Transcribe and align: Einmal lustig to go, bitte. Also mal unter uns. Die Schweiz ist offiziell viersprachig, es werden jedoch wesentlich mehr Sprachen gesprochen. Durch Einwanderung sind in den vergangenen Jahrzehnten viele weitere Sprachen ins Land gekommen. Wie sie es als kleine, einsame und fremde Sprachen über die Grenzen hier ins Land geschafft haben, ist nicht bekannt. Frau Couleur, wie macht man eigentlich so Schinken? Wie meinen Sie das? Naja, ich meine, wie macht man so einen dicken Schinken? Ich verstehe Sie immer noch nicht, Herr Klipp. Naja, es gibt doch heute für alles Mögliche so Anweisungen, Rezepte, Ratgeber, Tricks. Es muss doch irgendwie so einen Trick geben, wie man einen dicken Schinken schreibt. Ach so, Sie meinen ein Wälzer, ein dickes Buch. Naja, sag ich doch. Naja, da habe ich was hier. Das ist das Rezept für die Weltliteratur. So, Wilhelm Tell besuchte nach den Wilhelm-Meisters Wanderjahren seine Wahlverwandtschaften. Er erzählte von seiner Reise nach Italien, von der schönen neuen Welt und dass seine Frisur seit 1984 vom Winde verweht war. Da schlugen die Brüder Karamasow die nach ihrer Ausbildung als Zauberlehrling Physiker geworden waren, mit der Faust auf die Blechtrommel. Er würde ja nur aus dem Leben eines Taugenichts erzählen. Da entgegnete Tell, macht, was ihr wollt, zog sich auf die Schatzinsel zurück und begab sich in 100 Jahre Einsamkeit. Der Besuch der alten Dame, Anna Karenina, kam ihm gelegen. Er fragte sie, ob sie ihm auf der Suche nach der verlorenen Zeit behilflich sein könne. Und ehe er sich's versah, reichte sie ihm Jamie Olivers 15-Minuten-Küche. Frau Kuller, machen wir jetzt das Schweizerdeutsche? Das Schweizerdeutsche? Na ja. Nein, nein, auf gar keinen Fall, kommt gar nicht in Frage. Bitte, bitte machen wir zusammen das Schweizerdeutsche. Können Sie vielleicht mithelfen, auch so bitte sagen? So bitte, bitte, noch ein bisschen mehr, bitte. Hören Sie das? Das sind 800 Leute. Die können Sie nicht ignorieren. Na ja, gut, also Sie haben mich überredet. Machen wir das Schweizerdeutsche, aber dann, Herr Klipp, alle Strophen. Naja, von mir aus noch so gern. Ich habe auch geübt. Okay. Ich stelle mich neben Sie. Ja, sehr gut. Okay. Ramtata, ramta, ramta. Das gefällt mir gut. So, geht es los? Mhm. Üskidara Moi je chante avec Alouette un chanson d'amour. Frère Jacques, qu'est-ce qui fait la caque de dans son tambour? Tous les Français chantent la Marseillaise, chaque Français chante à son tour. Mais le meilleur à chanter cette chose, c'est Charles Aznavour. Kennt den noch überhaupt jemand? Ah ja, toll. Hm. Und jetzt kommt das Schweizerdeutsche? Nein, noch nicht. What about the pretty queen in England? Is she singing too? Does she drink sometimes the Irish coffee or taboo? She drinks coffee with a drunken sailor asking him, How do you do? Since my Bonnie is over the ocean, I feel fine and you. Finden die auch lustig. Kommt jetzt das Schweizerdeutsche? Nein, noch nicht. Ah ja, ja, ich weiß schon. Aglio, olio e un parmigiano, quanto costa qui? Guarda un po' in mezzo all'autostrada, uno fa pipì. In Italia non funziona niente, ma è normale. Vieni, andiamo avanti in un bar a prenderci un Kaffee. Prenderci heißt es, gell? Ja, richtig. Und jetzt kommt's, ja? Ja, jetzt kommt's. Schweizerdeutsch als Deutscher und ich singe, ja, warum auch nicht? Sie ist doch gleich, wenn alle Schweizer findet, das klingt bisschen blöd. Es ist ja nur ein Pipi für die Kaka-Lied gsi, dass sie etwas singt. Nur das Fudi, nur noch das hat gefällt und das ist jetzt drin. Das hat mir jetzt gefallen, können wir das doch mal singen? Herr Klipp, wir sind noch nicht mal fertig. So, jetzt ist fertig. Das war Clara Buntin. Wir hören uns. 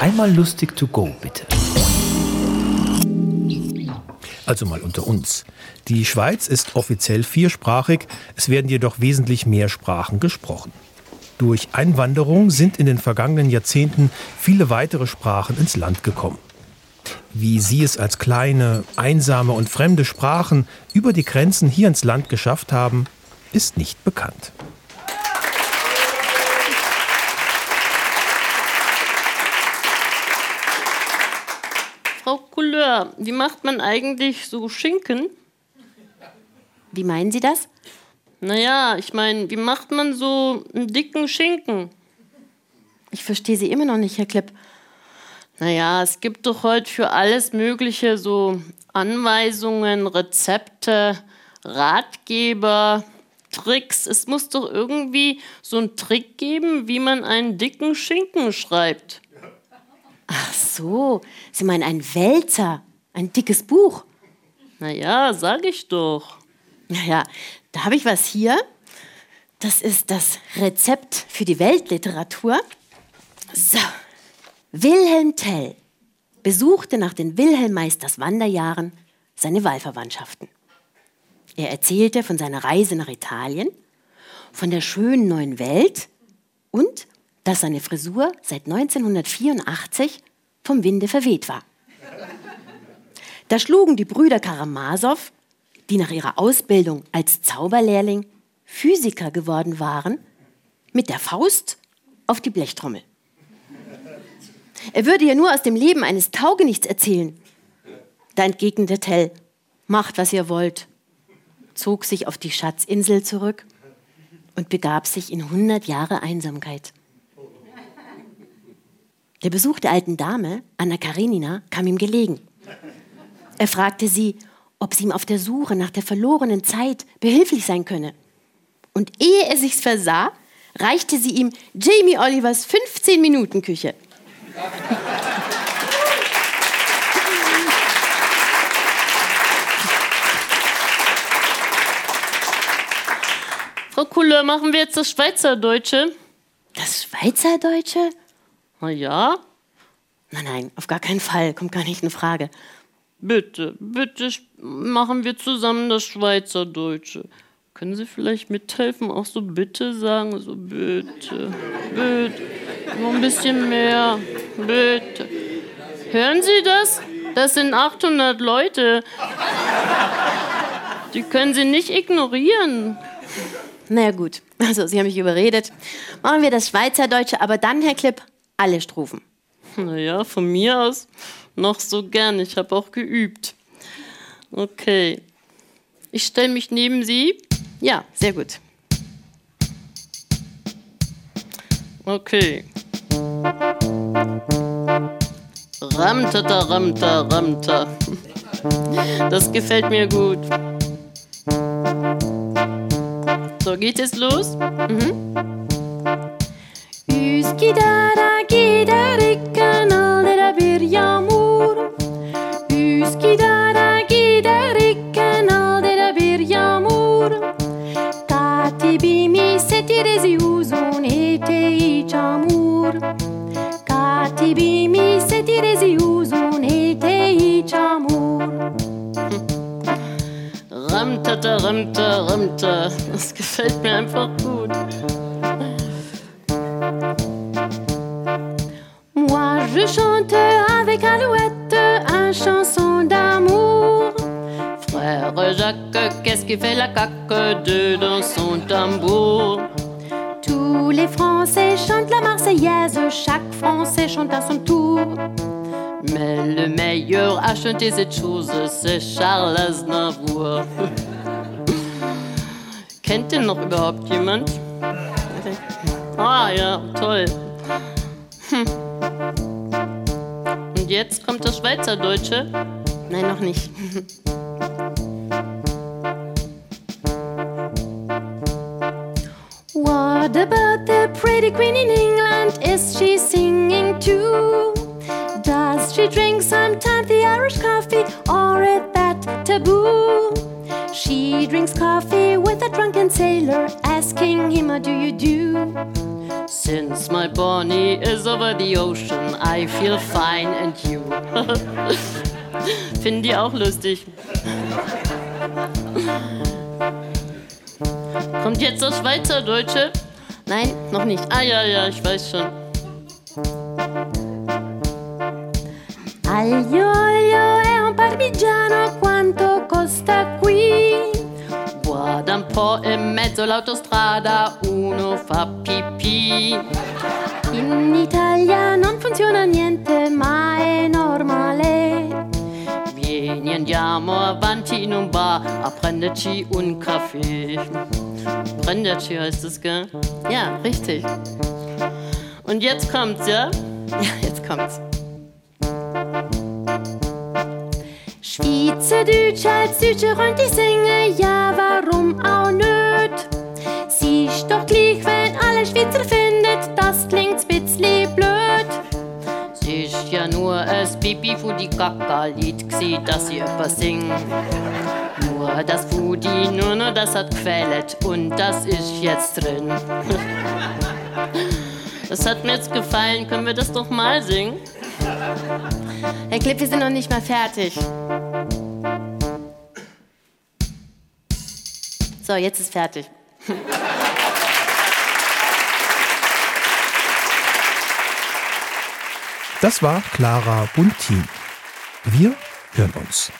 Einmal 0.00 0.30
lustig 0.32 0.76
to 0.76 0.86
go, 0.86 1.10
bitte. 1.22 1.46
Also 4.44 4.66
mal 4.66 4.80
unter 4.80 5.06
uns. 5.06 5.44
Die 5.88 6.04
Schweiz 6.04 6.48
ist 6.48 6.76
offiziell 6.76 7.22
viersprachig, 7.22 8.06
es 8.36 8.48
werden 8.48 8.68
jedoch 8.68 9.00
wesentlich 9.00 9.46
mehr 9.46 9.68
Sprachen 9.68 10.20
gesprochen. 10.20 10.70
Durch 11.38 11.68
Einwanderung 11.72 12.50
sind 12.50 12.78
in 12.78 12.86
den 12.86 12.98
vergangenen 12.98 13.50
Jahrzehnten 13.50 14.10
viele 14.38 14.70
weitere 14.70 15.06
Sprachen 15.06 15.58
ins 15.58 15.76
Land 15.76 16.04
gekommen. 16.04 16.38
Wie 17.32 17.58
sie 17.60 17.82
es 17.82 17.96
als 17.96 18.18
kleine, 18.18 18.84
einsame 18.96 19.52
und 19.52 19.68
fremde 19.68 20.04
Sprachen 20.04 20.68
über 20.92 21.12
die 21.12 21.24
Grenzen 21.24 21.68
hier 21.68 21.88
ins 21.88 22.04
Land 22.04 22.28
geschafft 22.28 22.72
haben, 22.72 23.06
ist 23.52 23.76
nicht 23.76 24.02
bekannt. 24.04 24.52
Frau 32.26 32.38
Couleur, 32.38 33.12
wie 33.18 33.30
macht 33.30 33.62
man 33.62 33.80
eigentlich 33.80 34.48
so 34.48 34.68
Schinken? 34.68 35.30
Wie 36.90 37.04
meinen 37.04 37.30
Sie 37.30 37.38
das? 37.38 37.68
Naja, 38.40 38.96
ich 38.98 39.12
meine, 39.12 39.48
wie 39.48 39.56
macht 39.56 39.92
man 39.92 40.12
so 40.12 40.64
einen 40.74 40.88
dicken 40.88 41.28
Schinken? 41.28 41.88
Ich 43.12 43.22
verstehe 43.22 43.56
Sie 43.56 43.70
immer 43.70 43.84
noch 43.84 43.96
nicht, 43.96 44.18
Herr 44.18 44.26
Klipp. 44.26 44.50
Naja, 45.60 46.02
es 46.02 46.18
gibt 46.18 46.46
doch 46.46 46.64
heute 46.64 46.90
für 46.90 47.10
alles 47.10 47.52
Mögliche 47.52 48.18
so 48.18 48.60
Anweisungen, 48.92 50.08
Rezepte, 50.08 51.22
Ratgeber, 51.64 53.04
Tricks. 53.52 54.08
Es 54.08 54.26
muss 54.26 54.48
doch 54.48 54.68
irgendwie 54.68 55.40
so 55.62 55.78
einen 55.78 55.94
Trick 55.94 56.38
geben, 56.38 56.88
wie 56.88 56.98
man 56.98 57.22
einen 57.22 57.56
dicken 57.56 57.94
Schinken 57.94 58.52
schreibt. 58.52 59.22
Ach 60.26 60.52
so, 60.52 61.20
Sie 61.52 61.64
meinen 61.64 61.82
ein 61.82 62.14
Wälzer, 62.14 62.82
ein 63.12 63.32
dickes 63.32 63.62
Buch. 63.62 64.04
Naja, 64.78 65.32
sag 65.32 65.64
ich 65.64 65.88
doch. 65.88 66.38
Naja, 66.88 67.24
da 67.72 67.84
habe 67.84 67.96
ich 67.96 68.04
was 68.04 68.26
hier. 68.26 68.58
Das 69.58 69.80
ist 69.80 70.10
das 70.10 70.38
Rezept 70.56 71.14
für 71.14 71.44
die 71.44 71.58
Weltliteratur. 71.58 72.60
So, 73.54 73.78
Wilhelm 74.72 75.34
Tell 75.34 75.76
besuchte 76.42 76.98
nach 76.98 77.14
den 77.14 77.38
Wilhelm-Meisters 77.38 78.18
Wanderjahren 78.18 78.92
seine 79.34 79.64
Wahlverwandtschaften. 79.64 80.48
Er 81.56 81.70
erzählte 81.70 82.22
von 82.22 82.36
seiner 82.36 82.62
Reise 82.62 82.96
nach 82.96 83.08
Italien, 83.08 83.68
von 84.52 84.70
der 84.70 84.80
schönen 84.80 85.26
neuen 85.26 85.58
Welt 85.58 86.08
und 86.70 87.06
dass 87.46 87.60
seine 87.60 87.80
Frisur 87.80 88.32
seit 88.42 88.66
1984 88.66 90.20
vom 90.64 90.82
Winde 90.82 91.06
verweht 91.06 91.48
war. 91.48 91.62
Da 93.48 93.60
schlugen 93.60 93.96
die 93.96 94.04
Brüder 94.04 94.40
Karamasow 94.40 95.30
die 95.88 95.98
nach 95.98 96.10
ihrer 96.10 96.36
Ausbildung 96.36 97.04
als 97.12 97.42
Zauberlehrling 97.42 98.26
Physiker 98.64 99.30
geworden 99.30 99.78
waren, 99.78 100.18
mit 100.92 101.08
der 101.08 101.20
Faust 101.20 101.78
auf 102.26 102.40
die 102.40 102.50
Blechtrommel. 102.50 103.02
Er 104.92 105.06
würde 105.06 105.24
ja 105.24 105.36
nur 105.36 105.54
aus 105.54 105.62
dem 105.62 105.76
Leben 105.76 106.02
eines 106.02 106.32
Taugenichts 106.32 106.86
erzählen. 106.86 107.38
Da 108.34 108.44
entgegnete 108.44 108.98
Tell, 108.98 109.30
macht, 109.86 110.18
was 110.18 110.32
ihr 110.32 110.48
wollt, 110.48 110.88
zog 111.74 112.04
sich 112.04 112.26
auf 112.26 112.36
die 112.36 112.50
Schatzinsel 112.50 113.22
zurück 113.22 113.64
und 114.56 114.68
begab 114.68 115.06
sich 115.06 115.32
in 115.32 115.42
100 115.42 115.84
Jahre 115.84 116.22
Einsamkeit. 116.22 116.92
Der 119.46 119.50
Besuch 119.52 119.78
der 119.78 119.92
alten 119.92 120.16
Dame, 120.16 120.64
Anna 120.76 120.96
Karenina, 120.96 121.62
kam 121.70 121.86
ihm 121.86 121.98
gelegen. 121.98 122.40
Er 123.58 123.68
fragte 123.68 124.08
sie, 124.08 124.34
ob 124.80 124.92
sie 124.92 125.04
ihm 125.04 125.12
auf 125.12 125.24
der 125.24 125.38
Suche 125.38 125.76
nach 125.76 125.90
der 125.90 126.02
verlorenen 126.02 126.64
Zeit 126.64 127.06
behilflich 127.20 127.64
sein 127.64 127.84
könne. 127.84 128.12
Und 128.92 129.12
ehe 129.22 129.44
er 129.48 129.56
sich's 129.56 129.80
versah, 129.80 130.32
reichte 130.80 131.16
sie 131.18 131.30
ihm 131.30 131.52
Jamie 131.74 132.18
Olivers 132.18 132.66
15-Minuten-Küche. 132.68 133.94
Frau 143.90 144.06
Kuller, 144.06 144.42
machen 144.42 144.72
wir 144.72 144.80
jetzt 144.80 144.96
das 144.96 145.08
Schweizerdeutsche? 145.08 146.12
Das 146.74 147.04
Schweizerdeutsche? 147.04 148.10
Na 148.80 148.90
ja. 148.90 149.38
Nein, 150.30 150.44
nein, 150.44 150.70
auf 150.76 150.86
gar 150.86 151.00
keinen 151.00 151.20
Fall, 151.20 151.54
kommt 151.54 151.72
gar 151.72 151.84
nicht 151.84 152.02
in 152.02 152.10
Frage. 152.10 152.50
Bitte, 153.18 153.74
bitte 153.78 154.28
machen 154.58 155.24
wir 155.24 155.36
zusammen 155.36 155.88
das 155.88 156.04
Schweizerdeutsche. 156.04 157.24
Können 157.72 157.94
Sie 157.94 158.06
vielleicht 158.06 158.50
mithelfen, 158.50 159.10
auch 159.10 159.26
so 159.26 159.42
bitte 159.42 159.94
sagen? 159.94 160.38
So 160.40 160.54
bitte, 160.56 161.52
bitte, 161.90 162.42
noch 163.00 163.14
ein 163.14 163.20
bisschen 163.20 163.68
mehr, 163.68 164.18
bitte. 164.56 165.28
Hören 166.10 166.42
Sie 166.42 166.62
das? 166.64 167.00
Das 167.34 167.54
sind 167.54 167.74
800 167.74 168.40
Leute. 168.40 169.02
Die 171.14 171.22
können 171.22 171.54
Sie 171.54 171.64
nicht 171.64 171.90
ignorieren. 171.90 172.96
Na 173.88 174.02
ja, 174.02 174.10
gut, 174.10 174.42
also 174.58 174.86
Sie 174.86 174.98
haben 174.98 175.06
mich 175.06 175.18
überredet. 175.18 175.72
Machen 176.22 176.42
wir 176.42 176.50
das 176.50 176.68
Schweizerdeutsche, 176.68 177.40
aber 177.40 177.58
dann, 177.58 177.82
Herr 177.82 177.94
Klipp, 177.94 178.22
alle 178.56 178.80
Strophen. 178.80 179.20
Naja, 179.76 180.24
von 180.24 180.50
mir 180.50 180.80
aus 180.80 181.06
noch 181.54 181.80
so 181.80 182.02
gern. 182.02 182.40
Ich 182.40 182.56
habe 182.56 182.74
auch 182.74 182.90
geübt. 182.90 183.54
Okay. 184.50 185.22
Ich 186.12 186.24
stelle 186.24 186.48
mich 186.48 186.70
neben 186.70 187.04
Sie. 187.04 187.38
Ja, 187.80 188.04
sehr 188.14 188.32
gut. 188.32 188.58
Okay. 192.04 192.64
Ramtata, 195.80 196.60
ramta, 196.60 197.20
ramta. 197.22 197.86
Das 199.28 199.50
gefällt 199.52 199.90
mir 199.90 200.06
gut. 200.06 200.38
So, 203.64 203.76
geht 203.76 203.98
es 203.98 204.14
los? 204.14 204.56
Mhm. 204.56 205.66
Üskidara 207.10 208.35
Moi 239.14 239.58
je 239.74 239.86
chante 239.86 240.32
avec 240.80 241.02
Alouette 241.04 241.76
un 242.12 242.32
chanson 242.32 243.04
d'amour. 243.04 244.12
Frère 244.90 245.34
Jacques, 245.56 246.22
qu'est-ce 246.22 246.44
qui 246.44 246.56
fait 246.56 246.74
la 246.74 246.88
caque 246.88 247.64
de 247.64 247.96
dans 247.96 248.22
son 248.22 248.58
tambour? 248.66 249.60
Tous 250.42 250.90
les 250.90 251.08
Français 251.08 251.76
chantent 251.76 252.10
la 252.10 252.20
Marseillaise, 252.20 252.98
chaque 253.10 253.52
Français 253.52 254.08
chante 254.08 254.32
à 254.32 254.40
son 254.40 254.58
tour. 254.58 255.00
Mais 256.12 256.54
le 256.54 256.68
meilleur 256.68 257.42
à 257.44 257.54
chanter 257.54 257.90
cette 257.90 258.14
chose, 258.14 258.50
c'est 258.68 259.00
Charles 259.00 259.56
Aznavour. 259.56 260.60
Kennt 263.16 263.32
den 263.32 263.46
noch 263.46 263.58
überhaupt 263.58 264.06
jemand? 264.10 264.52
Ah 266.18 266.50
ja, 266.50 266.82
toll. 267.00 267.24
Hm. 268.50 268.66
Und 270.76 270.90
jetzt 270.90 271.26
kommt 271.26 271.42
das 271.42 271.56
Schweizerdeutsche? 271.56 272.44
Nein, 273.08 273.26
noch 273.26 273.40
nicht. 273.40 273.70
What 279.72 280.36
about 280.36 280.84
the 280.84 281.08
pretty 281.18 281.50
queen 281.50 281.74
in 281.74 281.88
England? 281.88 282.58
Is 282.62 282.98
she 282.98 283.16
singing 283.16 283.98
too? 283.98 284.74
Does 285.42 285.94
she 285.94 286.06
drink 286.06 286.42
sometimes 286.42 287.08
the 287.08 287.24
Irish 287.24 287.56
coffee 287.62 288.04
or 288.28 288.62
taboo? 288.62 288.95
She 291.06 291.46
drinks 291.46 291.72
coffee 291.72 292.36
with 292.36 292.60
a 292.64 292.68
drunken 292.68 293.08
sailor 293.08 293.68
asking 293.84 294.50
him, 294.50 294.70
How 294.70 294.80
do 294.80 294.90
you 294.90 295.12
do? 295.12 295.72
Since 296.48 297.12
my 297.12 297.28
Bonnie 297.28 298.02
is 298.02 298.26
over 298.26 298.54
the 298.54 298.76
ocean, 298.76 299.36
I 299.36 299.68
feel 299.68 299.98
fine 299.98 300.48
and 300.48 300.74
you. 300.82 300.98
Finden 303.00 303.22
die 303.22 303.36
auch 303.36 303.52
lustig. 303.52 304.04
Kommt 308.42 308.60
jetzt 308.60 308.82
das 308.82 308.98
Schweizerdeutsche? 308.98 309.92
Nein, 310.46 310.74
noch 310.90 311.04
nicht. 311.04 311.22
Ah 311.30 311.42
ja, 311.42 311.62
ja, 311.62 311.86
ich 311.86 312.04
weiß 312.04 312.30
schon. 312.30 312.46
Aglio, 316.28 316.90
olio 316.90 317.60
e 317.62 317.80
un 317.86 317.94
parmigiano, 317.94 318.90
quanto 319.32 319.66
costa 319.66 320.36
qui? 320.40 321.10
Guarda 321.82 322.34
un 322.34 322.46
po' 322.46 322.80
in 322.82 323.12
mezzo 323.12 323.42
all'autostrada, 323.42 324.58
uno 324.68 325.16
fa 325.16 325.46
pipì. 325.62 326.56
In 327.52 327.94
Italia 327.94 328.76
non 328.76 329.00
funziona 329.00 329.44
niente, 329.44 330.08
ma 330.10 330.58
è 330.58 330.86
normale. 330.88 332.28
Vieni, 332.94 333.54
andiamo 333.54 334.16
avanti 334.20 334.82
in 334.84 334.92
un 334.92 335.10
bar 335.10 335.42
a 335.62 335.70
prenderci 335.70 336.46
un 336.50 336.78
Kaffee. 336.78 337.58
Prenderci 338.60 339.18
heißt 339.18 339.44
es, 339.44 339.60
gell? 339.60 339.88
Ja, 340.28 340.58
richtig. 340.62 341.04
Und 342.44 342.62
jetzt 342.62 342.90
kommt's, 342.92 343.26
ja? 343.26 343.50
Ja, 343.88 344.10
jetzt 344.20 344.44
kommt's. 344.44 344.80
Schweizerdeutsch 348.36 349.46
als 349.46 349.78
Deutscher 349.78 350.12
und 350.12 350.38
ich 350.38 350.50
singe, 350.50 351.08
ja, 351.16 351.54
warum 351.56 352.20
auch 352.20 352.50
nicht? 352.50 353.30
Sie 353.88 354.26
ist 354.26 354.46
doch 354.50 354.66
gleich, 354.66 355.02
wenn 355.06 355.34
alle 355.38 355.64
Schweizer 355.64 356.04
findet, 356.04 356.68
das 356.76 357.08
klingt 357.08 357.48
bisschen 357.48 358.14
blöd. 358.14 358.66
Es 359.54 359.66
ist 359.66 360.12
ja 360.12 360.28
nur 360.28 360.54
ein 360.54 360.86
Pipi 361.00 361.34
für 361.34 361.54
die 361.54 361.70
Kaka-Lied 361.70 362.68
gsi, 362.68 362.98
dass 363.06 363.28
sie 363.28 363.38
etwas 363.38 363.76
singt. 363.76 364.12
Nur 365.30 365.62
das 365.62 365.86
Fudi, 365.86 366.50
nur 366.50 366.76
noch 366.76 366.92
das 366.92 367.14
hat 367.14 367.30
gefällt 367.30 367.96
und 368.04 368.30
das 368.32 368.66
ist 368.66 369.00
jetzt 369.00 369.42
drin. 369.42 369.72
Das 372.08 372.24
hat 372.24 372.44
mir 372.44 372.52
jetzt 372.52 372.72
gefallen, 372.72 373.26
können 373.26 373.46
wir 373.46 373.54
das 373.54 373.72
doch 373.72 373.90
mal 373.90 374.22
singen? 374.22 374.60
Herr 376.30 376.38
Klipp, 376.38 376.60
wir 376.60 376.66
sind 376.68 376.78
noch 376.78 376.90
nicht 376.90 377.10
mal 377.10 377.20
fertig. 377.20 377.72
So, 382.26 382.34
jetzt 382.34 382.58
ist 382.58 382.72
fertig. 382.72 383.08
Das 389.60 389.80
war 389.80 390.02
Clara 390.12 390.68
Buntin. 390.74 391.22
Wir 392.02 392.34
hören 392.74 392.92
uns. 392.96 393.30